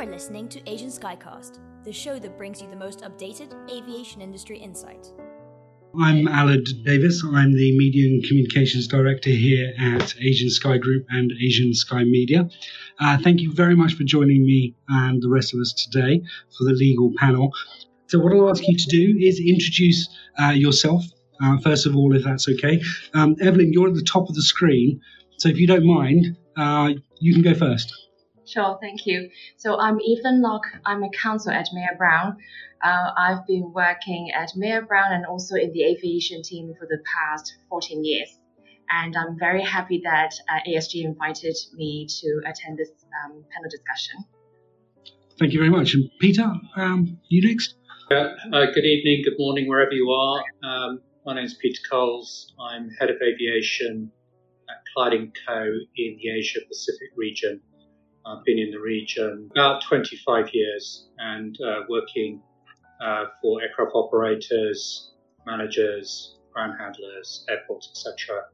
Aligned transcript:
You're 0.00 0.12
listening 0.12 0.48
to 0.48 0.60
Asian 0.66 0.88
Skycast, 0.88 1.58
the 1.84 1.92
show 1.92 2.18
that 2.18 2.38
brings 2.38 2.62
you 2.62 2.70
the 2.70 2.76
most 2.76 3.02
updated 3.02 3.52
aviation 3.70 4.22
industry 4.22 4.58
insight. 4.58 5.12
I'm 6.00 6.26
Aled 6.26 6.66
Davis. 6.86 7.22
I'm 7.22 7.52
the 7.52 7.76
Media 7.76 8.08
and 8.08 8.24
Communications 8.24 8.88
Director 8.88 9.28
here 9.28 9.74
at 9.78 10.14
Asian 10.18 10.48
Sky 10.48 10.78
Group 10.78 11.04
and 11.10 11.30
Asian 11.44 11.74
Sky 11.74 12.04
Media. 12.04 12.48
Uh, 12.98 13.18
thank 13.18 13.42
you 13.42 13.52
very 13.52 13.76
much 13.76 13.92
for 13.92 14.04
joining 14.04 14.46
me 14.46 14.74
and 14.88 15.20
the 15.20 15.28
rest 15.28 15.52
of 15.52 15.60
us 15.60 15.74
today 15.74 16.22
for 16.56 16.64
the 16.64 16.72
legal 16.72 17.12
panel. 17.18 17.52
So, 18.06 18.20
what 18.20 18.32
I'll 18.32 18.48
ask 18.48 18.66
you 18.66 18.78
to 18.78 18.86
do 18.86 19.18
is 19.18 19.38
introduce 19.38 20.08
uh, 20.42 20.52
yourself, 20.52 21.04
uh, 21.44 21.58
first 21.58 21.84
of 21.84 21.94
all, 21.94 22.16
if 22.16 22.24
that's 22.24 22.48
okay. 22.48 22.80
Um, 23.12 23.36
Evelyn, 23.42 23.70
you're 23.74 23.88
at 23.88 23.94
the 23.94 24.02
top 24.02 24.30
of 24.30 24.34
the 24.34 24.42
screen, 24.42 25.02
so 25.36 25.50
if 25.50 25.58
you 25.58 25.66
don't 25.66 25.84
mind, 25.84 26.38
uh, 26.56 26.94
you 27.18 27.34
can 27.34 27.42
go 27.42 27.52
first. 27.52 27.99
Sure, 28.50 28.78
thank 28.80 29.06
you. 29.06 29.30
So 29.58 29.78
I'm 29.78 30.00
Evelyn 30.00 30.42
Locke. 30.42 30.66
I'm 30.84 31.04
a 31.04 31.10
counsel 31.10 31.52
at 31.52 31.68
Mayer 31.72 31.94
Brown. 31.96 32.36
Uh, 32.82 33.10
I've 33.16 33.46
been 33.46 33.72
working 33.72 34.32
at 34.34 34.56
Mayer 34.56 34.82
Brown 34.82 35.12
and 35.12 35.24
also 35.24 35.54
in 35.54 35.72
the 35.72 35.84
aviation 35.84 36.42
team 36.42 36.74
for 36.76 36.86
the 36.86 36.98
past 37.14 37.54
14 37.68 38.04
years. 38.04 38.38
And 38.90 39.16
I'm 39.16 39.38
very 39.38 39.62
happy 39.62 40.00
that 40.02 40.34
uh, 40.48 40.68
ASG 40.68 41.04
invited 41.04 41.56
me 41.74 42.08
to 42.08 42.40
attend 42.44 42.78
this 42.78 42.90
um, 43.24 43.44
panel 43.52 43.70
discussion. 43.70 44.24
Thank 45.38 45.52
you 45.52 45.60
very 45.60 45.70
much. 45.70 45.94
And 45.94 46.10
Peter, 46.18 46.52
um, 46.74 47.18
you 47.28 47.46
next. 47.46 47.76
Uh, 48.10 48.30
good 48.74 48.84
evening, 48.84 49.22
good 49.24 49.38
morning, 49.38 49.68
wherever 49.68 49.92
you 49.92 50.10
are. 50.10 50.42
Um, 50.64 51.00
my 51.24 51.36
name 51.36 51.44
is 51.44 51.54
Peter 51.54 51.80
Coles. 51.88 52.52
I'm 52.58 52.90
head 52.98 53.10
of 53.10 53.16
aviation 53.22 54.10
at 54.68 54.76
Clyde 54.92 55.30
& 55.38 55.46
Co. 55.46 55.62
in 55.96 56.18
the 56.20 56.30
Asia 56.36 56.58
Pacific 56.66 57.10
region. 57.16 57.60
I've 58.26 58.44
been 58.44 58.58
in 58.58 58.70
the 58.70 58.80
region 58.80 59.48
about 59.52 59.82
25 59.84 60.50
years 60.52 61.08
and 61.18 61.56
uh, 61.60 61.80
working 61.88 62.42
uh, 63.00 63.26
for 63.40 63.62
aircraft 63.62 63.92
operators, 63.94 65.12
managers, 65.46 66.36
ground 66.52 66.74
handlers, 66.78 67.46
airports, 67.48 67.88
etc. 67.90 68.44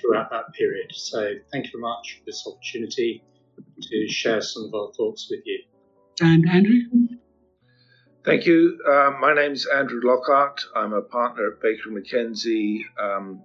throughout 0.00 0.30
that 0.30 0.52
period. 0.54 0.90
So 0.92 1.34
thank 1.52 1.66
you 1.66 1.72
very 1.72 1.82
much 1.82 2.18
for 2.18 2.24
this 2.24 2.44
opportunity 2.46 3.22
to 3.82 4.08
share 4.08 4.40
some 4.40 4.64
of 4.64 4.74
our 4.74 4.92
thoughts 4.94 5.28
with 5.30 5.40
you. 5.44 5.62
And 6.20 6.48
Andrew? 6.48 6.80
Thank 8.24 8.46
you. 8.46 8.78
Uh, 8.88 9.12
my 9.20 9.34
name 9.34 9.52
is 9.52 9.66
Andrew 9.66 10.00
Lockhart. 10.02 10.60
I'm 10.74 10.94
a 10.94 11.02
partner 11.02 11.52
at 11.52 11.60
Baker 11.60 11.90
McKenzie. 11.90 12.80
Um, 12.98 13.42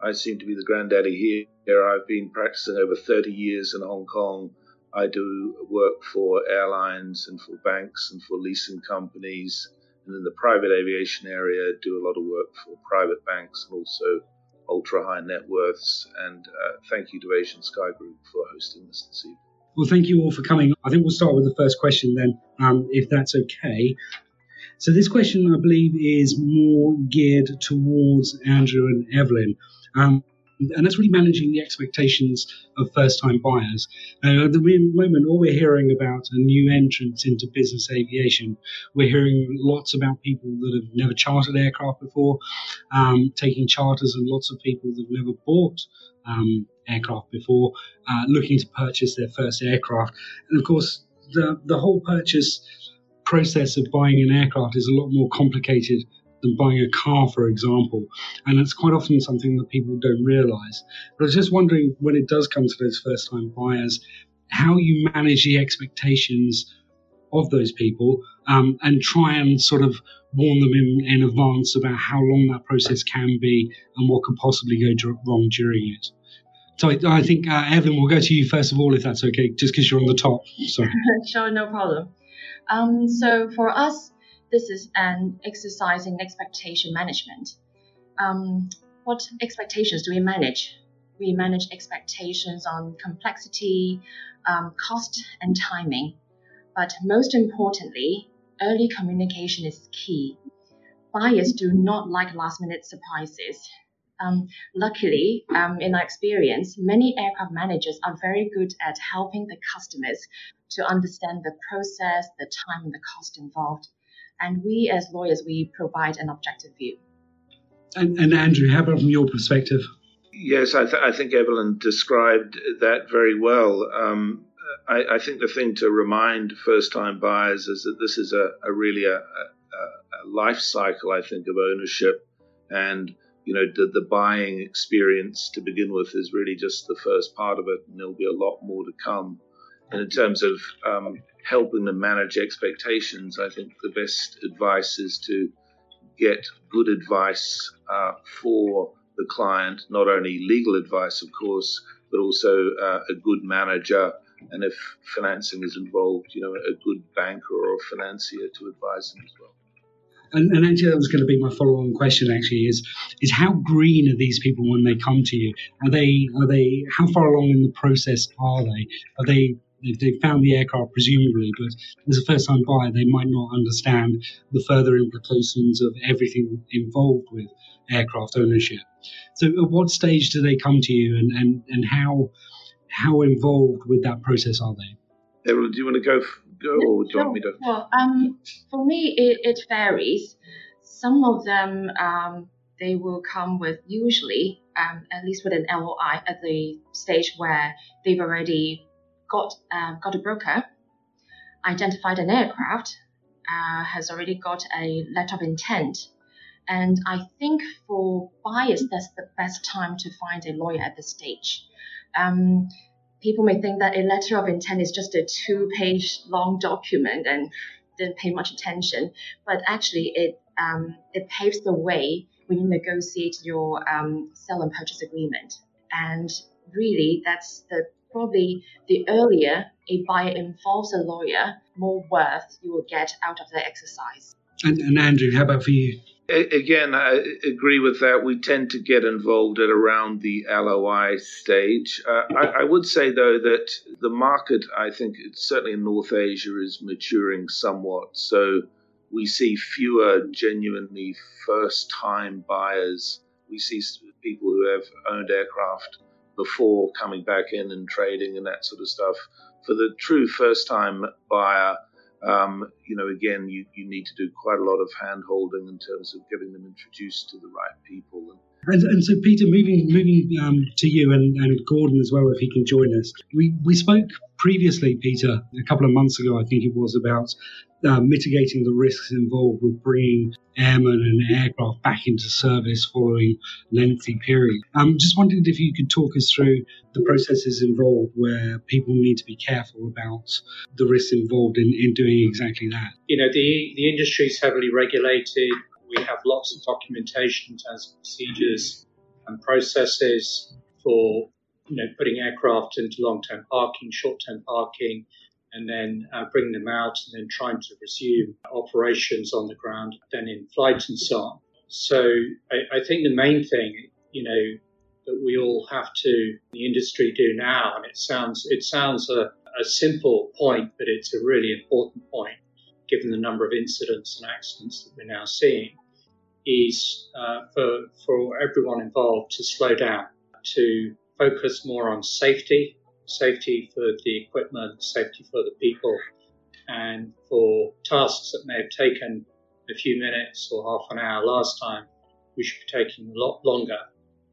I 0.00 0.12
seem 0.12 0.38
to 0.38 0.46
be 0.46 0.54
the 0.54 0.64
granddaddy 0.64 1.46
here. 1.66 1.84
I've 1.84 2.06
been 2.06 2.30
practicing 2.30 2.76
over 2.76 2.96
30 2.96 3.30
years 3.30 3.74
in 3.74 3.86
Hong 3.86 4.06
Kong 4.06 4.50
I 4.94 5.06
do 5.06 5.66
work 5.70 6.02
for 6.12 6.42
airlines 6.48 7.26
and 7.28 7.40
for 7.40 7.56
banks 7.64 8.10
and 8.12 8.22
for 8.22 8.36
leasing 8.38 8.80
companies. 8.80 9.68
And 10.06 10.16
in 10.16 10.24
the 10.24 10.34
private 10.36 10.70
aviation 10.70 11.28
area, 11.28 11.72
do 11.82 11.98
a 11.98 12.04
lot 12.06 12.16
of 12.16 12.24
work 12.24 12.48
for 12.64 12.76
private 12.88 13.24
banks 13.24 13.66
and 13.68 13.78
also 13.78 14.26
ultra 14.68 15.04
high 15.04 15.20
net 15.20 15.48
worths. 15.48 16.06
And 16.26 16.46
uh, 16.46 16.72
thank 16.90 17.12
you 17.12 17.20
to 17.20 17.38
Asian 17.40 17.62
Sky 17.62 17.90
Group 17.98 18.16
for 18.32 18.44
hosting 18.52 18.86
this 18.86 19.06
this 19.08 19.24
evening. 19.24 19.38
Well, 19.76 19.88
thank 19.88 20.06
you 20.06 20.20
all 20.22 20.30
for 20.30 20.42
coming. 20.42 20.74
I 20.84 20.90
think 20.90 21.02
we'll 21.02 21.10
start 21.10 21.34
with 21.34 21.44
the 21.44 21.54
first 21.56 21.78
question 21.80 22.14
then, 22.14 22.38
um, 22.60 22.88
if 22.90 23.08
that's 23.08 23.34
okay. 23.34 23.96
So, 24.76 24.92
this 24.92 25.08
question, 25.08 25.46
I 25.54 25.60
believe, 25.60 25.94
is 25.98 26.38
more 26.38 26.96
geared 27.08 27.48
towards 27.60 28.38
Andrew 28.46 28.86
and 28.86 29.06
Evelyn. 29.14 29.56
Um, 29.96 30.24
and 30.60 30.84
that's 30.84 30.98
really 30.98 31.10
managing 31.10 31.52
the 31.52 31.60
expectations 31.60 32.46
of 32.78 32.90
first-time 32.94 33.40
buyers. 33.42 33.88
Uh, 34.24 34.44
at 34.44 34.52
the 34.52 34.60
moment, 34.94 35.26
all 35.28 35.38
we're 35.38 35.52
hearing 35.52 35.90
about 35.90 36.20
are 36.20 36.38
new 36.38 36.72
entrants 36.72 37.26
into 37.26 37.46
business 37.52 37.88
aviation. 37.90 38.56
We're 38.94 39.08
hearing 39.08 39.48
lots 39.58 39.94
about 39.94 40.22
people 40.22 40.50
that 40.60 40.80
have 40.82 40.94
never 40.94 41.14
chartered 41.14 41.56
aircraft 41.56 42.00
before, 42.00 42.38
um, 42.94 43.32
taking 43.36 43.66
charters, 43.66 44.14
and 44.14 44.26
lots 44.28 44.50
of 44.50 44.60
people 44.60 44.90
that 44.90 45.02
have 45.02 45.10
never 45.10 45.36
bought 45.46 45.80
um, 46.26 46.66
aircraft 46.88 47.30
before, 47.30 47.72
uh, 48.08 48.24
looking 48.28 48.58
to 48.58 48.66
purchase 48.68 49.16
their 49.16 49.28
first 49.28 49.62
aircraft. 49.62 50.14
And 50.50 50.58
of 50.60 50.66
course, 50.66 51.04
the 51.32 51.60
the 51.64 51.78
whole 51.78 52.00
purchase 52.00 52.66
process 53.24 53.76
of 53.76 53.86
buying 53.92 54.20
an 54.20 54.34
aircraft 54.34 54.76
is 54.76 54.86
a 54.88 54.94
lot 54.94 55.08
more 55.10 55.28
complicated 55.30 56.04
than 56.42 56.56
buying 56.56 56.78
a 56.78 56.90
car, 56.90 57.28
for 57.28 57.48
example. 57.48 58.04
And 58.46 58.58
it's 58.58 58.74
quite 58.74 58.92
often 58.92 59.20
something 59.20 59.56
that 59.56 59.68
people 59.68 59.96
don't 59.98 60.24
realize. 60.24 60.84
But 61.18 61.24
I 61.24 61.26
was 61.26 61.34
just 61.34 61.52
wondering 61.52 61.96
when 62.00 62.16
it 62.16 62.28
does 62.28 62.48
come 62.48 62.66
to 62.66 62.74
those 62.78 63.00
first 63.04 63.30
time 63.30 63.52
buyers, 63.56 64.04
how 64.50 64.76
you 64.76 65.08
manage 65.14 65.44
the 65.44 65.58
expectations 65.58 66.72
of 67.32 67.48
those 67.50 67.72
people 67.72 68.20
um, 68.46 68.76
and 68.82 69.00
try 69.00 69.34
and 69.34 69.60
sort 69.60 69.82
of 69.82 69.96
warn 70.34 70.60
them 70.60 70.72
in, 70.74 71.04
in 71.06 71.22
advance 71.22 71.76
about 71.76 71.96
how 71.96 72.20
long 72.20 72.48
that 72.52 72.64
process 72.64 73.02
can 73.02 73.38
be 73.40 73.70
and 73.96 74.08
what 74.08 74.22
could 74.22 74.36
possibly 74.36 74.78
go 74.78 75.14
wrong 75.26 75.48
during 75.50 75.96
it. 75.98 76.06
So 76.78 76.90
I, 76.90 77.18
I 77.18 77.22
think, 77.22 77.48
uh, 77.48 77.64
Evan, 77.70 77.96
we'll 77.96 78.08
go 78.08 78.20
to 78.20 78.34
you 78.34 78.48
first 78.48 78.72
of 78.72 78.78
all, 78.78 78.94
if 78.94 79.02
that's 79.02 79.24
okay, 79.24 79.50
just 79.50 79.72
because 79.72 79.90
you're 79.90 80.00
on 80.00 80.06
the 80.06 80.14
top. 80.14 80.42
Sorry. 80.66 80.90
sure, 81.26 81.50
no 81.50 81.68
problem. 81.68 82.08
Um, 82.68 83.08
so 83.08 83.50
for 83.50 83.70
us, 83.70 84.11
this 84.52 84.68
is 84.68 84.90
an 84.94 85.40
exercise 85.46 86.06
in 86.06 86.20
expectation 86.20 86.92
management. 86.92 87.56
Um, 88.18 88.68
what 89.04 89.26
expectations 89.40 90.02
do 90.02 90.12
we 90.12 90.20
manage? 90.20 90.76
We 91.18 91.32
manage 91.32 91.68
expectations 91.72 92.66
on 92.66 92.96
complexity, 93.02 94.02
um, 94.46 94.74
cost, 94.76 95.24
and 95.40 95.56
timing. 95.56 96.18
But 96.76 96.92
most 97.02 97.34
importantly, 97.34 98.30
early 98.60 98.88
communication 98.94 99.66
is 99.66 99.88
key. 99.90 100.36
Buyers 101.14 101.52
do 101.52 101.72
not 101.72 102.10
like 102.10 102.34
last 102.34 102.60
minute 102.60 102.84
surprises. 102.84 103.66
Um, 104.20 104.48
luckily, 104.74 105.44
um, 105.54 105.80
in 105.80 105.94
our 105.94 106.02
experience, 106.02 106.76
many 106.78 107.14
aircraft 107.18 107.52
managers 107.52 107.98
are 108.04 108.16
very 108.20 108.50
good 108.54 108.72
at 108.86 108.96
helping 108.98 109.46
the 109.46 109.56
customers 109.74 110.20
to 110.72 110.86
understand 110.86 111.42
the 111.42 111.56
process, 111.70 112.28
the 112.38 112.50
time, 112.66 112.84
and 112.84 112.94
the 112.94 113.00
cost 113.14 113.38
involved 113.38 113.88
and 114.42 114.62
we 114.64 114.92
as 114.94 115.08
lawyers 115.12 115.42
we 115.46 115.70
provide 115.74 116.16
an 116.18 116.28
objective 116.28 116.72
view. 116.76 116.98
And, 117.94 118.18
and 118.18 118.34
Andrew, 118.34 118.68
how 118.68 118.80
about 118.80 118.98
from 118.98 119.08
your 119.08 119.26
perspective? 119.26 119.80
Yes, 120.32 120.74
I, 120.74 120.84
th- 120.84 121.02
I 121.02 121.12
think 121.12 121.34
Evelyn 121.34 121.78
described 121.78 122.58
that 122.80 123.10
very 123.10 123.38
well. 123.38 123.88
Um, 123.94 124.46
I, 124.88 125.04
I, 125.12 125.18
think 125.18 125.40
the 125.40 125.48
thing 125.48 125.74
to 125.76 125.90
remind 125.90 126.54
first-time 126.64 127.20
buyers 127.20 127.68
is 127.68 127.82
that 127.82 127.96
this 128.00 128.18
is 128.18 128.32
a, 128.32 128.50
a 128.64 128.72
really 128.72 129.04
a, 129.04 129.16
a, 129.16 129.18
a, 129.18 130.26
life 130.26 130.58
cycle, 130.58 131.12
I 131.12 131.20
think, 131.20 131.46
of 131.48 131.56
ownership, 131.56 132.26
and 132.70 133.14
you 133.44 133.54
know 133.54 133.66
the, 133.74 133.90
the 133.92 134.06
buying 134.10 134.60
experience 134.60 135.50
to 135.54 135.60
begin 135.60 135.92
with 135.92 136.08
is 136.14 136.32
really 136.32 136.56
just 136.56 136.86
the 136.86 136.96
first 137.04 137.36
part 137.36 137.58
of 137.58 137.66
it, 137.68 137.80
and 137.88 137.98
there'll 137.98 138.14
be 138.14 138.26
a 138.26 138.32
lot 138.32 138.60
more 138.62 138.84
to 138.84 138.92
come. 139.04 139.38
And 139.90 140.00
in 140.00 140.08
terms 140.08 140.42
of 140.42 140.58
um, 140.86 141.22
helping 141.48 141.84
them 141.84 141.98
manage 141.98 142.36
expectations, 142.38 143.38
I 143.38 143.48
think 143.48 143.72
the 143.82 143.90
best 143.90 144.38
advice 144.44 144.98
is 144.98 145.18
to 145.26 145.48
get 146.18 146.46
good 146.70 146.88
advice 146.88 147.72
uh, 147.90 148.12
for 148.40 148.92
the 149.16 149.26
client, 149.28 149.82
not 149.90 150.08
only 150.08 150.38
legal 150.46 150.76
advice, 150.76 151.22
of 151.22 151.30
course, 151.32 151.80
but 152.10 152.18
also 152.18 152.70
uh, 152.80 153.00
a 153.10 153.14
good 153.22 153.42
manager. 153.42 154.12
And 154.50 154.64
if 154.64 154.74
financing 155.14 155.62
is 155.62 155.76
involved, 155.76 156.34
you 156.34 156.42
know, 156.42 156.54
a 156.54 156.74
good 156.84 157.02
banker 157.14 157.54
or 157.54 157.74
a 157.74 157.78
financier 157.90 158.48
to 158.58 158.68
advise 158.68 159.12
them 159.12 159.22
as 159.24 159.32
well. 159.40 159.54
And, 160.34 160.50
and, 160.56 160.64
actually, 160.64 160.90
that 160.90 160.96
was 160.96 161.08
going 161.08 161.20
to 161.20 161.26
be 161.26 161.38
my 161.38 161.50
follow-on 161.50 161.92
question. 161.94 162.32
Actually, 162.32 162.62
is 162.62 162.88
is 163.20 163.30
how 163.30 163.52
green 163.52 164.10
are 164.10 164.16
these 164.16 164.40
people 164.40 164.68
when 164.70 164.82
they 164.82 164.94
come 164.94 165.22
to 165.22 165.36
you? 165.36 165.52
Are 165.84 165.90
they 165.90 166.26
are 166.40 166.46
they 166.46 166.84
how 166.90 167.06
far 167.08 167.26
along 167.26 167.50
in 167.50 167.62
the 167.62 167.72
process 167.72 168.28
are 168.38 168.64
they? 168.64 168.88
Are 169.18 169.26
they 169.26 169.56
They've, 169.82 169.98
they've 169.98 170.20
found 170.20 170.42
the 170.42 170.56
aircraft, 170.56 170.92
presumably, 170.92 171.50
but 171.58 171.74
as 172.08 172.18
a 172.18 172.24
first 172.24 172.48
time 172.48 172.62
buyer, 172.66 172.92
they 172.92 173.04
might 173.04 173.28
not 173.28 173.50
understand 173.54 174.22
the 174.52 174.64
further 174.68 174.96
implications 174.96 175.82
of 175.82 175.94
everything 176.08 176.64
involved 176.70 177.28
with 177.32 177.46
aircraft 177.90 178.34
ownership. 178.36 178.80
So, 179.34 179.48
at 179.48 179.70
what 179.70 179.90
stage 179.90 180.30
do 180.30 180.40
they 180.42 180.56
come 180.56 180.80
to 180.80 180.92
you, 180.92 181.16
and, 181.16 181.32
and, 181.32 181.62
and 181.68 181.84
how 181.84 182.30
how 182.88 183.22
involved 183.22 183.82
with 183.86 184.02
that 184.04 184.22
process 184.22 184.60
are 184.60 184.74
they? 184.74 185.50
Evelyn, 185.50 185.72
do 185.72 185.78
you 185.78 185.84
want 185.84 185.96
to 185.96 186.00
go, 186.00 186.20
go 186.62 186.74
or 186.86 187.04
do 187.04 187.10
you 187.12 187.18
want 187.18 187.32
me 187.32 187.40
to? 187.40 187.52
Well, 187.60 187.88
um, 187.98 188.38
for 188.70 188.84
me, 188.84 189.14
it, 189.16 189.40
it 189.42 189.60
varies. 189.68 190.36
Some 190.82 191.24
of 191.24 191.44
them, 191.44 191.90
um, 191.98 192.48
they 192.78 192.94
will 192.94 193.22
come 193.22 193.58
with 193.58 193.80
usually, 193.86 194.62
um, 194.76 195.06
at 195.10 195.24
least 195.24 195.42
with 195.44 195.52
an 195.52 195.66
LOI 195.70 196.20
at 196.26 196.42
the 196.42 196.78
stage 196.92 197.34
where 197.36 197.74
they've 198.04 198.20
already 198.20 198.86
got 199.32 199.54
uh, 199.72 199.94
got 200.02 200.14
a 200.14 200.18
broker, 200.18 200.64
identified 201.64 202.18
an 202.18 202.30
aircraft, 202.30 202.96
uh, 203.48 203.84
has 203.84 204.10
already 204.10 204.34
got 204.36 204.62
a 204.78 205.06
letter 205.14 205.34
of 205.34 205.42
intent, 205.42 205.98
and 206.68 206.98
I 207.06 207.26
think 207.38 207.62
for 207.86 208.30
buyers 208.44 208.84
that's 208.90 209.08
the 209.16 209.28
best 209.36 209.64
time 209.64 209.96
to 209.98 210.10
find 210.20 210.44
a 210.46 210.52
lawyer 210.52 210.82
at 210.82 210.96
this 210.96 211.08
stage. 211.08 211.64
Um, 212.16 212.68
people 213.22 213.44
may 213.44 213.60
think 213.60 213.80
that 213.80 213.96
a 213.96 214.02
letter 214.02 214.36
of 214.36 214.48
intent 214.48 214.82
is 214.82 214.90
just 214.90 215.14
a 215.14 215.24
two 215.24 215.70
page 215.76 216.20
long 216.26 216.58
document 216.58 217.26
and 217.26 217.50
didn't 217.98 218.18
pay 218.18 218.32
much 218.32 218.52
attention, 218.52 219.12
but 219.46 219.62
actually 219.66 220.12
it 220.14 220.40
um, 220.58 220.96
it 221.14 221.28
paves 221.28 221.62
the 221.62 221.72
way 221.72 222.26
when 222.46 222.58
you 222.58 222.68
negotiate 222.68 223.36
your 223.42 223.88
um, 223.88 224.30
sell 224.34 224.62
and 224.62 224.72
purchase 224.72 225.00
agreement. 225.02 225.54
And 225.90 226.30
really, 226.72 227.22
that's 227.24 227.64
the 227.70 227.86
probably 228.12 228.64
the 228.88 229.04
earlier 229.08 229.66
a 229.88 230.04
buyer 230.06 230.30
involves 230.30 230.92
a 230.92 230.98
lawyer, 230.98 231.54
more 231.76 232.04
worth 232.10 232.58
you 232.62 232.72
will 232.72 232.86
get 232.88 233.14
out 233.22 233.40
of 233.40 233.50
that 233.52 233.66
exercise. 233.66 234.36
And, 234.64 234.78
and 234.78 234.98
Andrew, 234.98 235.32
how 235.32 235.42
about 235.42 235.64
for 235.64 235.70
you? 235.70 236.00
Again, 236.28 236.94
I 236.94 237.20
agree 237.44 237.80
with 237.80 238.00
that. 238.00 238.22
We 238.24 238.38
tend 238.40 238.70
to 238.70 238.78
get 238.80 239.04
involved 239.04 239.58
at 239.58 239.68
around 239.68 240.22
the 240.22 240.46
LOI 240.48 241.16
stage. 241.18 242.00
Uh, 242.08 242.22
I, 242.34 242.46
I, 242.60 242.64
would 242.64 242.86
say, 242.86 243.10
though, 243.10 243.38
that 243.40 243.70
the 244.00 244.08
market, 244.08 244.64
I 244.76 244.90
think, 244.90 245.16
certainly 245.34 245.72
in 245.72 245.84
North 245.84 246.12
Asia, 246.12 246.58
is 246.62 246.80
maturing 246.80 247.48
somewhat. 247.48 248.10
So 248.12 248.62
we 249.10 249.26
see 249.26 249.56
fewer 249.56 250.28
genuinely 250.30 251.16
first 251.44 251.90
time 251.90 252.44
buyers. 252.48 253.20
We 253.50 253.58
see 253.58 253.82
people 254.22 254.48
who 254.48 254.72
have 254.72 254.84
owned 255.10 255.30
aircraft 255.30 255.98
before 256.36 256.90
coming 257.00 257.24
back 257.24 257.46
in 257.52 257.70
and 257.70 257.88
trading 257.88 258.36
and 258.36 258.46
that 258.46 258.64
sort 258.64 258.80
of 258.80 258.88
stuff. 258.88 259.16
For 259.66 259.74
the 259.74 259.90
true 259.98 260.26
first 260.26 260.66
time 260.66 261.04
buyer, 261.30 261.76
um, 262.22 262.70
you 262.86 262.96
know, 262.96 263.08
again, 263.08 263.48
you, 263.48 263.66
you 263.74 263.88
need 263.88 264.06
to 264.06 264.14
do 264.16 264.30
quite 264.42 264.58
a 264.58 264.64
lot 264.64 264.76
of 264.76 264.90
hand 265.00 265.22
holding 265.26 265.68
in 265.68 265.78
terms 265.78 266.14
of 266.14 266.20
getting 266.30 266.52
them 266.52 266.66
introduced 266.66 267.30
to 267.30 267.38
the 267.38 267.48
right 267.48 267.76
people. 267.84 268.21
And, 268.66 268.82
and 268.82 269.04
so, 269.04 269.14
Peter, 269.22 269.44
moving 269.46 269.88
moving 269.88 270.30
um, 270.40 270.64
to 270.76 270.88
you 270.88 271.12
and, 271.12 271.36
and 271.36 271.58
Gordon 271.66 271.98
as 272.00 272.10
well, 272.12 272.30
if 272.30 272.38
he 272.38 272.50
can 272.50 272.64
join 272.64 272.96
us. 272.98 273.12
We 273.34 273.54
we 273.64 273.74
spoke 273.74 274.08
previously, 274.38 274.96
Peter, 275.00 275.40
a 275.58 275.64
couple 275.68 275.86
of 275.86 275.92
months 275.92 276.20
ago, 276.20 276.38
I 276.38 276.44
think 276.44 276.64
it 276.64 276.74
was 276.74 276.96
about 276.96 277.34
uh, 277.84 278.00
mitigating 278.00 278.64
the 278.64 278.72
risks 278.72 279.10
involved 279.10 279.62
with 279.62 279.82
bringing 279.82 280.34
airmen 280.56 281.00
and 281.00 281.36
aircraft 281.36 281.82
back 281.82 282.06
into 282.06 282.28
service 282.28 282.88
following 282.92 283.36
lengthy 283.70 284.18
period. 284.24 284.60
I 284.74 284.82
um, 284.82 284.96
just 284.98 285.16
wondered 285.16 285.46
if 285.46 285.58
you 285.58 285.72
could 285.74 285.90
talk 285.90 286.12
us 286.16 286.32
through 286.34 286.64
the 286.94 287.02
processes 287.02 287.62
involved 287.62 288.12
where 288.14 288.58
people 288.60 288.94
need 288.94 289.16
to 289.16 289.24
be 289.24 289.36
careful 289.36 289.86
about 289.86 290.28
the 290.76 290.86
risks 290.86 291.12
involved 291.12 291.56
in, 291.58 291.72
in 291.76 291.94
doing 291.94 292.26
exactly 292.28 292.68
that. 292.68 292.90
You 293.06 293.16
know, 293.16 293.32
the, 293.32 293.72
the 293.76 293.88
industry 293.90 294.26
is 294.26 294.40
heavily 294.40 294.68
regulated. 294.72 295.50
We 295.96 296.02
have 296.04 296.18
lots 296.24 296.56
of 296.56 296.62
documentation 296.64 297.54
in 297.54 297.58
terms 297.58 297.90
of 297.90 297.98
procedures 297.98 298.86
and 299.26 299.40
processes 299.40 300.54
for 300.82 301.28
you 301.68 301.76
know 301.76 301.92
putting 301.98 302.18
aircraft 302.18 302.78
into 302.78 302.96
long-term 303.00 303.46
parking, 303.50 303.90
short-term 303.90 304.42
parking, 304.46 305.06
and 305.52 305.68
then 305.68 306.08
uh, 306.12 306.24
bring 306.32 306.52
them 306.52 306.68
out 306.68 306.98
and 307.06 307.20
then 307.20 307.28
trying 307.30 307.60
to 307.60 307.74
resume 307.80 308.34
operations 308.52 309.32
on 309.34 309.48
the 309.48 309.54
ground, 309.54 309.94
then 310.12 310.28
in 310.28 310.46
flight 310.54 310.82
and 310.88 310.98
so 310.98 311.18
on. 311.18 311.38
So 311.68 312.02
I, 312.50 312.78
I 312.78 312.84
think 312.86 313.02
the 313.02 313.14
main 313.14 313.44
thing, 313.44 313.90
you 314.12 314.24
know, 314.24 314.58
that 315.06 315.22
we 315.24 315.36
all 315.36 315.66
have 315.70 315.92
to 315.94 316.38
the 316.52 316.66
industry 316.66 317.12
do 317.16 317.34
now, 317.34 317.76
and 317.76 317.84
it 317.84 317.96
sounds 317.96 318.46
it 318.48 318.62
sounds 318.62 319.10
a, 319.10 319.32
a 319.60 319.64
simple 319.64 320.30
point, 320.38 320.72
but 320.78 320.86
it's 320.88 321.14
a 321.14 321.18
really 321.24 321.52
important 321.52 322.10
point 322.10 322.36
given 322.92 323.10
the 323.10 323.16
number 323.16 323.46
of 323.46 323.52
incidents 323.52 324.20
and 324.20 324.30
accidents 324.30 324.84
that 324.84 324.90
we're 324.96 325.10
now 325.10 325.24
seeing, 325.24 325.70
is 326.46 327.08
uh, 327.18 327.40
for 327.54 327.86
for 328.06 328.40
everyone 328.40 328.80
involved 328.80 329.32
to 329.32 329.44
slow 329.44 329.74
down, 329.74 330.06
to 330.54 330.94
focus 331.18 331.64
more 331.64 331.90
on 331.90 332.02
safety 332.02 332.76
safety 333.06 333.70
for 333.74 333.84
the 334.04 334.22
equipment, 334.22 334.82
safety 334.82 335.24
for 335.30 335.42
the 335.42 335.52
people, 335.60 335.96
and 336.68 337.12
for 337.28 337.72
tasks 337.84 338.32
that 338.32 338.42
may 338.46 338.62
have 338.62 338.70
taken 338.70 339.24
a 339.70 339.74
few 339.74 339.98
minutes 339.98 340.50
or 340.52 340.62
half 340.64 340.90
an 340.90 340.98
hour 340.98 341.24
last 341.24 341.60
time, 341.60 341.84
we 342.36 342.44
should 342.44 342.60
be 342.66 342.84
taking 342.84 343.10
a 343.10 343.18
lot 343.18 343.40
longer 343.44 343.78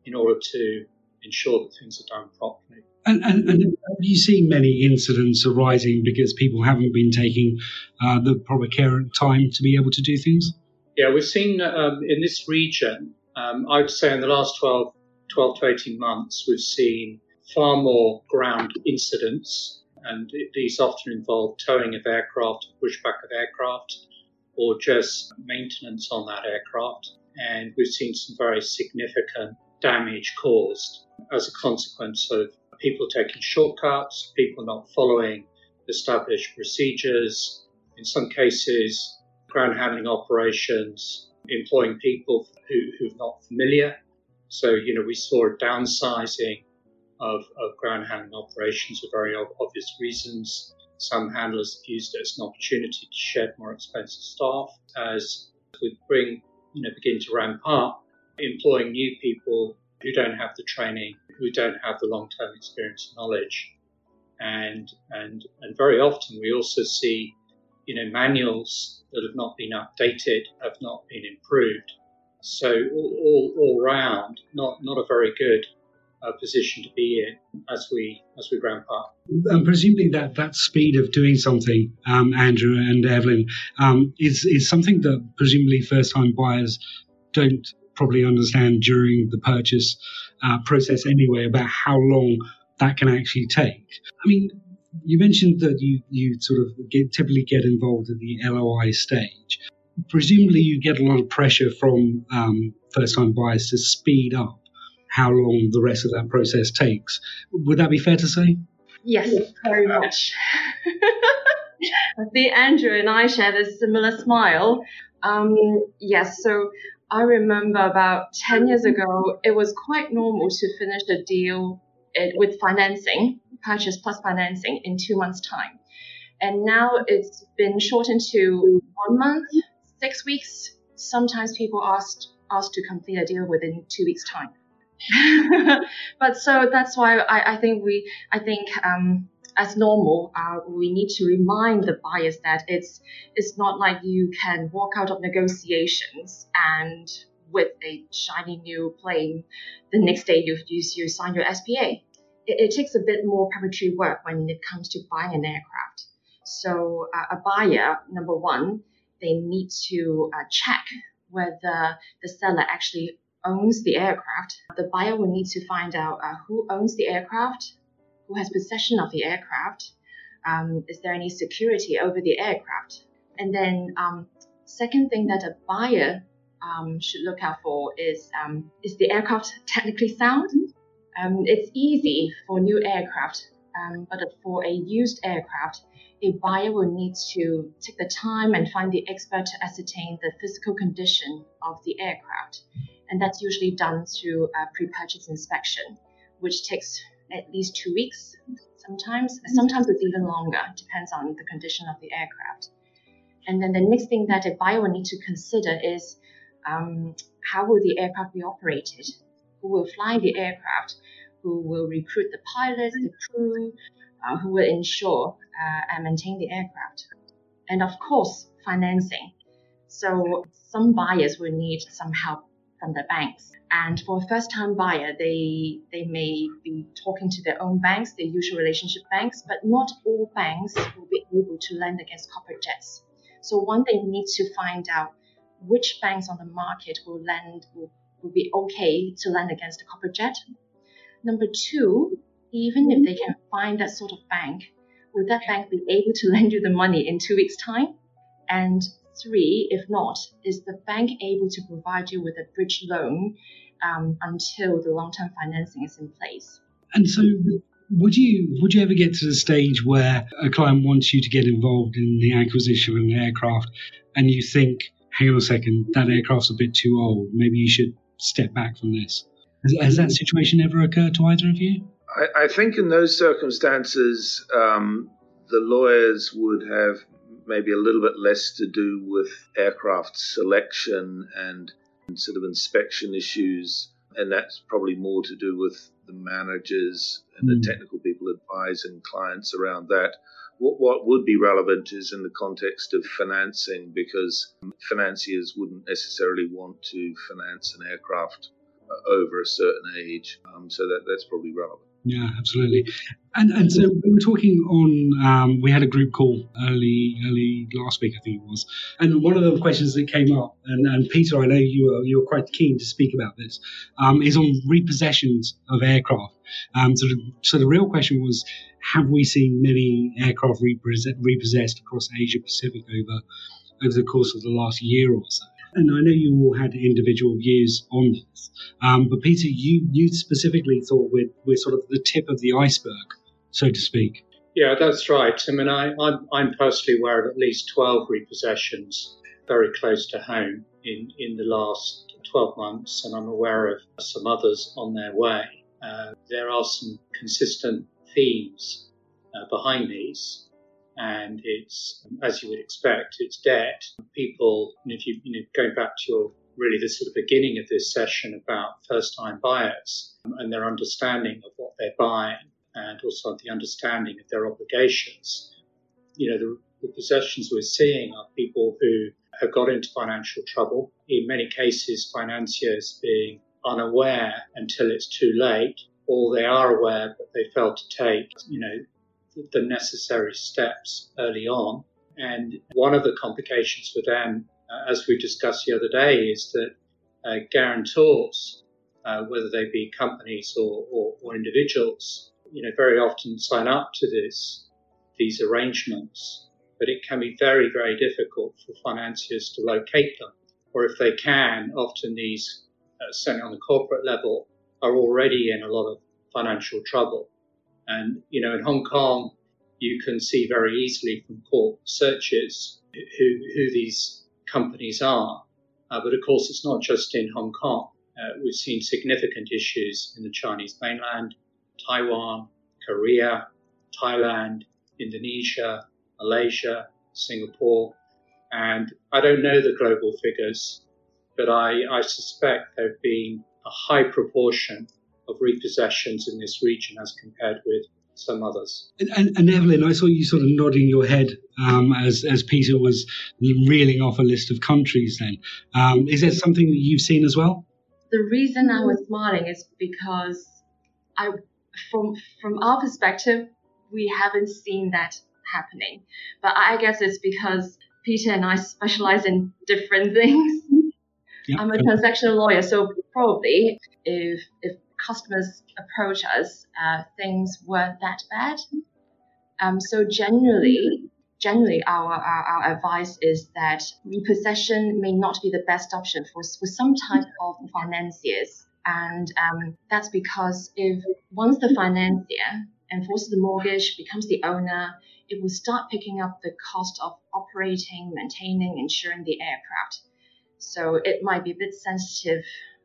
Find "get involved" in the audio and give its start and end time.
97.43-98.09, 261.29-261.95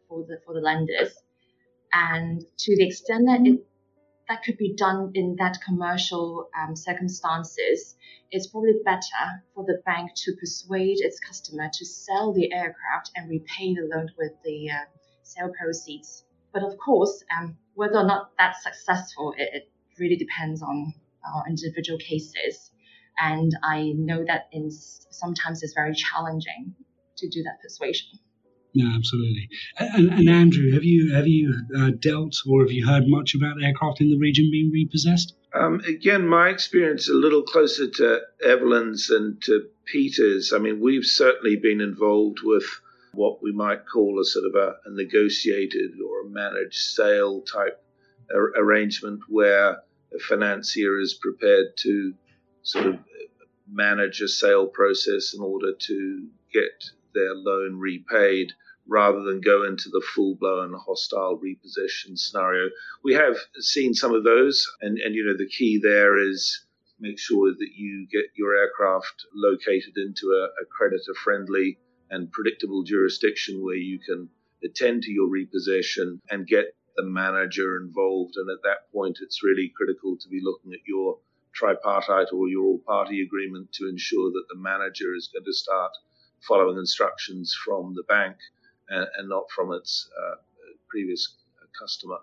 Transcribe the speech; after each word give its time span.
for 0.09 0.25
the 0.25 0.39
for 0.45 0.55
the 0.55 0.61
lenders. 0.61 1.15
And 1.95 2.45
to 2.59 2.77
the 2.77 2.87
extent 2.87 3.27
that 3.27 3.41
it 3.47 3.65
that 4.29 4.43
could 4.43 4.57
be 4.57 4.75
done 4.75 5.13
in 5.15 5.37
that 5.39 5.59
commercial 5.65 6.49
um, 6.59 6.75
circumstances, 6.75 7.95
it's 8.31 8.47
probably 8.47 8.73
better 8.85 9.43
for 9.55 9.65
the 9.65 9.83
bank 9.85 10.13
to 10.17 10.35
persuade 10.41 10.97
its 11.01 11.21
customer 11.21 11.69
to 11.73 11.85
sell 11.85 12.33
the 12.33 12.51
aircraft 12.53 13.11
and 13.15 13.31
repay 13.31 13.75
the 13.75 13.89
loan 13.95 14.09
with 14.17 14.33
the 14.45 14.71
uh, 14.71 14.85
sale 15.23 15.53
proceeds. 15.61 16.25
But 16.53 16.63
of 16.63 16.79
course, 16.79 17.23
um, 17.37 17.59
whether 17.75 17.99
or 17.99 18.07
not 18.07 18.31
that's 18.39 18.63
successful, 18.63 19.35
it, 19.37 19.51
it 19.53 19.71
really 19.99 20.17
depends 20.17 20.63
on 20.63 20.95
uh, 21.23 21.43
individual 21.49 21.99
cases. 21.99 22.71
And 23.19 23.53
I 23.63 23.93
know 23.95 24.25
that 24.25 24.49
in 24.53 24.71
sometimes 24.71 25.63
it's 25.63 25.75
very 25.75 25.95
challenging 25.95 26.75
to 27.19 27.29
do 27.29 27.43
that 27.45 27.61
persuasion. 27.63 28.19
No, 28.75 28.93
absolutely. 28.97 29.49
And, 29.79 30.13
and, 30.13 30.29
Andrew, 30.29 30.73
have 30.73 30.83
you 30.83 31.15
have 31.15 31.29
you 31.29 31.55
uh, 31.79 31.91
dealt 32.01 32.37
or 32.49 32.63
have 32.63 32.73
you 32.73 32.85
heard 32.85 33.07
much 33.07 33.35
about 33.35 33.63
aircraft 33.63 34.01
in 34.01 34.11
the 34.11 34.19
region 34.19 34.51
being 34.51 34.73
repossessed? 34.73 35.35
Um, 35.55 35.81
again, 35.87 36.27
my 36.27 36.49
experience 36.49 37.09
a 37.09 37.15
little 37.15 37.43
closer 37.43 37.89
to 37.89 38.23
Evelyn's 38.45 39.11
and 39.11 39.41
to 39.43 39.69
Peter's. 39.85 40.53
I 40.53 40.59
mean, 40.59 40.81
we've 40.81 41.05
certainly 41.05 41.55
been 41.55 41.81
involved 41.81 42.41
with 42.43 42.65
what 43.13 43.41
we 43.41 43.53
might 43.53 43.87
call 43.87 44.21
a 44.21 44.25
sort 44.25 44.47
of 44.47 44.57
a, 44.57 44.75
a 44.87 44.91
negotiated 44.91 45.93
or 46.05 46.23
a 46.23 46.29
managed 46.29 46.75
sale 46.75 47.43
type 47.43 47.81
ar- 48.35 48.55
arrangement 48.57 49.21
where 49.29 49.83
a 50.13 50.19
financier 50.19 50.99
is 50.99 51.15
prepared 51.15 51.77
to 51.77 52.15
sort 52.63 52.87
of 52.87 52.99
manage 53.71 54.21
a 54.21 54.29
sale 54.29 54.67
process 54.67 55.33
in 55.33 55.41
order 55.41 55.73
to 55.73 56.27
get 56.53 56.91
their 57.15 57.35
loan 57.35 57.79
repaid 57.79 58.53
rather 58.87 59.23
than 59.23 59.41
go 59.41 59.65
into 59.65 59.89
the 59.89 60.03
full 60.15 60.37
blown 60.37 60.75
hostile 60.75 61.37
repossession 61.37 62.17
scenario. 62.17 62.69
We 63.03 63.15
have 63.15 63.37
seen 63.59 63.95
some 63.95 64.15
of 64.15 64.25
those, 64.25 64.71
and, 64.81 64.99
and 64.99 65.15
you 65.15 65.25
know, 65.25 65.37
the 65.37 65.49
key 65.49 65.81
there 65.83 66.19
is 66.19 66.65
make 67.01 67.19
sure 67.19 67.51
that 67.51 67.71
you 67.75 68.07
get 68.11 68.27
your 68.37 68.57
aircraft 68.57 69.27
located 69.35 69.97
into 69.97 70.33
a, 70.33 70.45
a 70.63 70.67
creditor 70.67 71.15
friendly 71.15 71.79
and 72.11 72.31
predictable 72.31 72.83
jurisdiction 72.83 73.63
where 73.63 73.77
you 73.77 73.99
can 73.99 74.29
attend 74.63 75.03
to 75.03 75.11
your 75.11 75.29
repossession 75.29 76.21
and 76.31 76.47
get 76.47 76.77
the 76.97 77.03
manager 77.03 77.77
involved. 77.79 78.37
And 78.37 78.49
at 78.51 78.63
that 78.63 78.91
point, 78.93 79.19
it's 79.21 79.43
really 79.43 79.73
critical 79.77 80.17
to 80.17 80.29
be 80.29 80.41
looking 80.43 80.73
at 80.73 80.87
your 80.87 81.19
tripartite 81.55 82.33
or 82.33 82.49
your 82.49 82.65
all 82.65 82.81
party 82.87 83.23
agreement 83.23 83.73
to 83.73 83.89
ensure 83.89 84.31
that 84.31 84.45
the 84.49 84.61
manager 84.61 85.15
is 85.15 85.31
going 85.33 85.45
to 85.45 85.53
start 85.53 85.93
following 86.47 86.79
instructions 86.79 87.57
from 87.65 87.95
the 87.95 88.03
bank 88.05 88.37
and, 88.89 89.07
and 89.17 89.29
not 89.29 89.45
from 89.55 89.73
its 89.73 90.09
uh, 90.19 90.37
previous 90.89 91.37
customer 91.79 92.19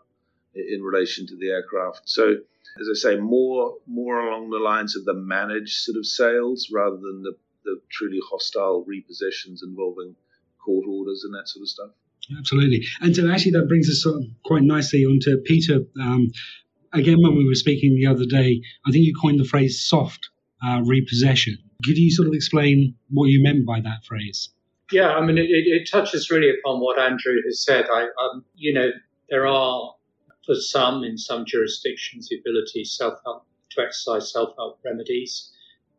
in 0.56 0.82
relation 0.82 1.28
to 1.28 1.36
the 1.36 1.50
aircraft. 1.50 2.02
So, 2.06 2.36
as 2.80 2.88
I 2.90 2.96
say, 2.96 3.16
more 3.18 3.76
more 3.88 4.28
along 4.28 4.50
the 4.50 4.60
lines 4.60 4.96
of 4.96 5.06
the 5.06 5.14
managed 5.14 5.76
sort 5.84 5.98
of 5.98 6.06
sales 6.06 6.70
rather 6.72 6.98
than 6.98 7.24
the, 7.24 7.36
the 7.66 7.82
truly 7.92 8.20
hostile 8.30 8.86
repossessions 8.88 9.62
involving 9.64 10.16
court 10.64 10.86
orders 10.88 11.24
and 11.26 11.34
that 11.34 11.48
sort 11.48 11.64
of 11.64 11.70
stuff. 11.70 11.90
Absolutely. 12.38 12.86
And 13.02 13.16
so, 13.16 13.30
actually, 13.30 13.52
that 13.52 13.68
brings 13.68 13.90
us 13.90 14.04
sort 14.04 14.16
of 14.18 14.24
quite 14.46 14.64
nicely 14.64 15.06
onto 15.06 15.38
Peter. 15.42 15.80
Um, 16.00 16.32
again, 16.94 17.18
when 17.22 17.36
we 17.36 17.46
were 17.46 17.56
speaking 17.56 17.96
the 17.96 18.08
other 18.08 18.26
day, 18.26 18.62
I 18.86 18.92
think 18.92 19.06
you 19.06 19.14
coined 19.20 19.40
the 19.40 19.46
phrase 19.46 19.84
soft 19.84 20.30
uh, 20.66 20.82
repossession. 20.86 21.58
Could 21.84 21.98
you 21.98 22.12
sort 22.12 22.28
of 22.28 22.34
explain 22.34 22.96
what 23.10 23.26
you 23.26 23.42
meant 23.42 23.66
by 23.66 23.82
that 23.82 24.06
phrase? 24.06 24.50
Yeah, 24.92 25.12
I 25.12 25.26
mean, 25.26 25.38
it, 25.38 25.50
it 25.50 25.90
touches 25.90 26.30
really 26.30 26.50
upon 26.50 26.82
what 26.82 27.00
Andrew 27.00 27.36
has 27.46 27.64
said. 27.64 27.86
I, 27.92 28.04
um, 28.04 28.44
you 28.56 28.74
know, 28.74 28.90
there 29.30 29.48
are 29.48 29.96
for 30.46 30.56
some 30.56 31.04
in 31.04 31.18
some 31.18 31.46
jurisdictions 31.46 32.30
the 32.30 32.40
ability 32.40 32.84
self-help 32.84 33.46
to 33.72 33.82
exercise 33.82 34.32
self-help 34.32 34.80
remedies. 34.84 35.52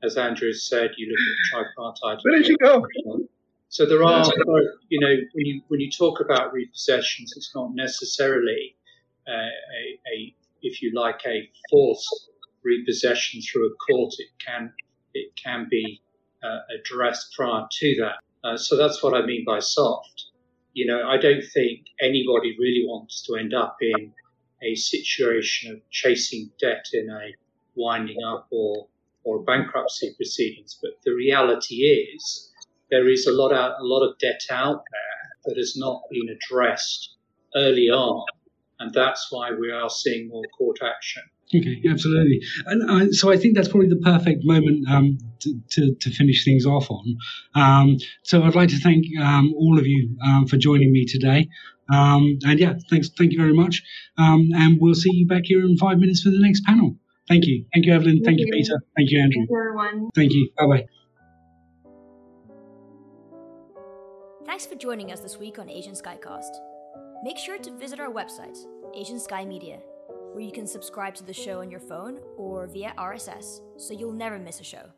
As 0.02 0.16
Andrew 0.16 0.48
has 0.48 0.64
said, 0.64 0.90
you 0.96 1.08
look 1.08 1.18
at 1.18 1.74
tripartite. 1.74 2.22
Where 2.24 2.38
did 2.38 2.48
you 2.48 2.56
go? 2.58 2.84
So 3.68 3.86
there 3.86 4.04
are, 4.04 4.26
you 4.88 5.00
know, 5.00 5.14
when 5.32 5.46
you 5.46 5.62
when 5.68 5.80
you 5.80 5.90
talk 5.90 6.20
about 6.20 6.52
repossessions, 6.52 7.32
it's 7.36 7.52
not 7.54 7.74
necessarily 7.74 8.76
uh, 9.26 9.32
a, 9.32 10.00
a, 10.12 10.34
if 10.60 10.82
you 10.82 10.92
like, 10.94 11.20
a 11.26 11.48
forced 11.70 12.30
repossession 12.64 13.40
through 13.40 13.68
a 13.68 13.74
court. 13.76 14.12
It 14.18 14.28
can 14.44 14.72
it 15.14 15.32
can 15.42 15.68
be 15.70 16.02
uh, 16.42 16.58
addressed 16.78 17.32
prior 17.34 17.66
to 17.70 17.96
that. 18.00 18.16
Uh, 18.44 18.56
so 18.56 18.76
that's 18.76 19.02
what 19.02 19.14
I 19.14 19.24
mean 19.24 19.44
by 19.44 19.60
soft. 19.60 20.26
You 20.74 20.86
know, 20.86 21.06
I 21.06 21.16
don't 21.18 21.44
think 21.52 21.86
anybody 22.00 22.56
really 22.58 22.84
wants 22.86 23.24
to 23.26 23.36
end 23.36 23.54
up 23.54 23.76
in 23.80 24.12
a 24.62 24.74
situation 24.74 25.72
of 25.72 25.80
chasing 25.90 26.50
debt 26.60 26.86
in 26.92 27.10
a 27.10 27.32
winding 27.74 28.22
up 28.24 28.48
or, 28.50 28.86
or 29.24 29.42
bankruptcy 29.42 30.14
proceedings. 30.16 30.78
But 30.80 30.92
the 31.04 31.12
reality 31.12 31.76
is 31.76 32.50
there 32.90 33.08
is 33.08 33.26
a 33.26 33.32
lot, 33.32 33.52
out, 33.52 33.80
a 33.80 33.84
lot 33.84 34.06
of 34.06 34.18
debt 34.18 34.42
out 34.50 34.82
there 34.90 35.30
that 35.44 35.58
has 35.58 35.76
not 35.76 36.02
been 36.10 36.28
addressed 36.28 37.16
early 37.54 37.88
on. 37.88 38.24
And 38.82 38.92
that's 38.92 39.28
why 39.30 39.52
we 39.52 39.70
are 39.70 39.88
seeing 39.88 40.28
more 40.28 40.42
court 40.58 40.78
action. 40.82 41.22
Okay, 41.54 41.82
absolutely. 41.88 42.40
And 42.66 42.90
uh, 42.90 43.12
so 43.12 43.30
I 43.30 43.36
think 43.36 43.54
that's 43.54 43.68
probably 43.68 43.88
the 43.88 44.00
perfect 44.02 44.44
moment 44.44 44.88
um, 44.88 45.18
to, 45.40 45.54
to, 45.70 45.94
to, 46.00 46.10
finish 46.10 46.44
things 46.44 46.66
off 46.66 46.90
on. 46.90 47.16
Um, 47.54 47.98
so 48.24 48.42
I'd 48.42 48.56
like 48.56 48.70
to 48.70 48.78
thank 48.78 49.04
um, 49.20 49.54
all 49.54 49.78
of 49.78 49.86
you 49.86 50.16
um, 50.24 50.46
for 50.46 50.56
joining 50.56 50.92
me 50.92 51.04
today. 51.04 51.48
Um, 51.92 52.38
and 52.44 52.58
yeah, 52.58 52.74
thanks, 52.90 53.10
thank 53.16 53.32
you 53.32 53.38
very 53.38 53.52
much. 53.52 53.82
Um, 54.18 54.48
and 54.54 54.78
we'll 54.80 54.94
see 54.94 55.10
you 55.12 55.26
back 55.26 55.42
here 55.44 55.60
in 55.60 55.76
five 55.76 55.98
minutes 55.98 56.22
for 56.22 56.30
the 56.30 56.40
next 56.40 56.64
panel. 56.64 56.96
Thank 57.28 57.46
you. 57.46 57.66
Thank 57.72 57.86
you, 57.86 57.94
Evelyn. 57.94 58.16
Thank, 58.24 58.38
thank 58.38 58.40
you, 58.40 58.46
you, 58.46 58.52
Peter. 58.52 58.82
Thank 58.96 59.10
you, 59.10 59.20
Andrew. 59.20 59.40
Thank 59.40 59.50
you, 59.50 59.58
everyone. 59.58 60.10
Thank 60.14 60.32
you. 60.32 60.50
Bye 60.58 60.66
bye. 60.66 60.86
Thanks 64.46 64.66
for 64.66 64.74
joining 64.74 65.12
us 65.12 65.20
this 65.20 65.38
week 65.38 65.58
on 65.58 65.68
Asian 65.68 65.94
Skycast. 65.94 66.71
Make 67.22 67.38
sure 67.38 67.58
to 67.58 67.70
visit 67.76 68.00
our 68.00 68.10
website, 68.10 68.58
Asian 68.94 69.20
Sky 69.20 69.44
Media 69.44 69.78
where 70.32 70.42
you 70.42 70.52
can 70.52 70.66
subscribe 70.66 71.14
to 71.14 71.24
the 71.24 71.32
show 71.32 71.60
on 71.60 71.70
your 71.70 71.80
phone 71.80 72.18
or 72.36 72.66
via 72.66 72.94
RSS 72.96 73.60
so 73.76 73.92
you'll 73.94 74.12
never 74.12 74.38
miss 74.38 74.60
a 74.60 74.64
show. 74.64 74.90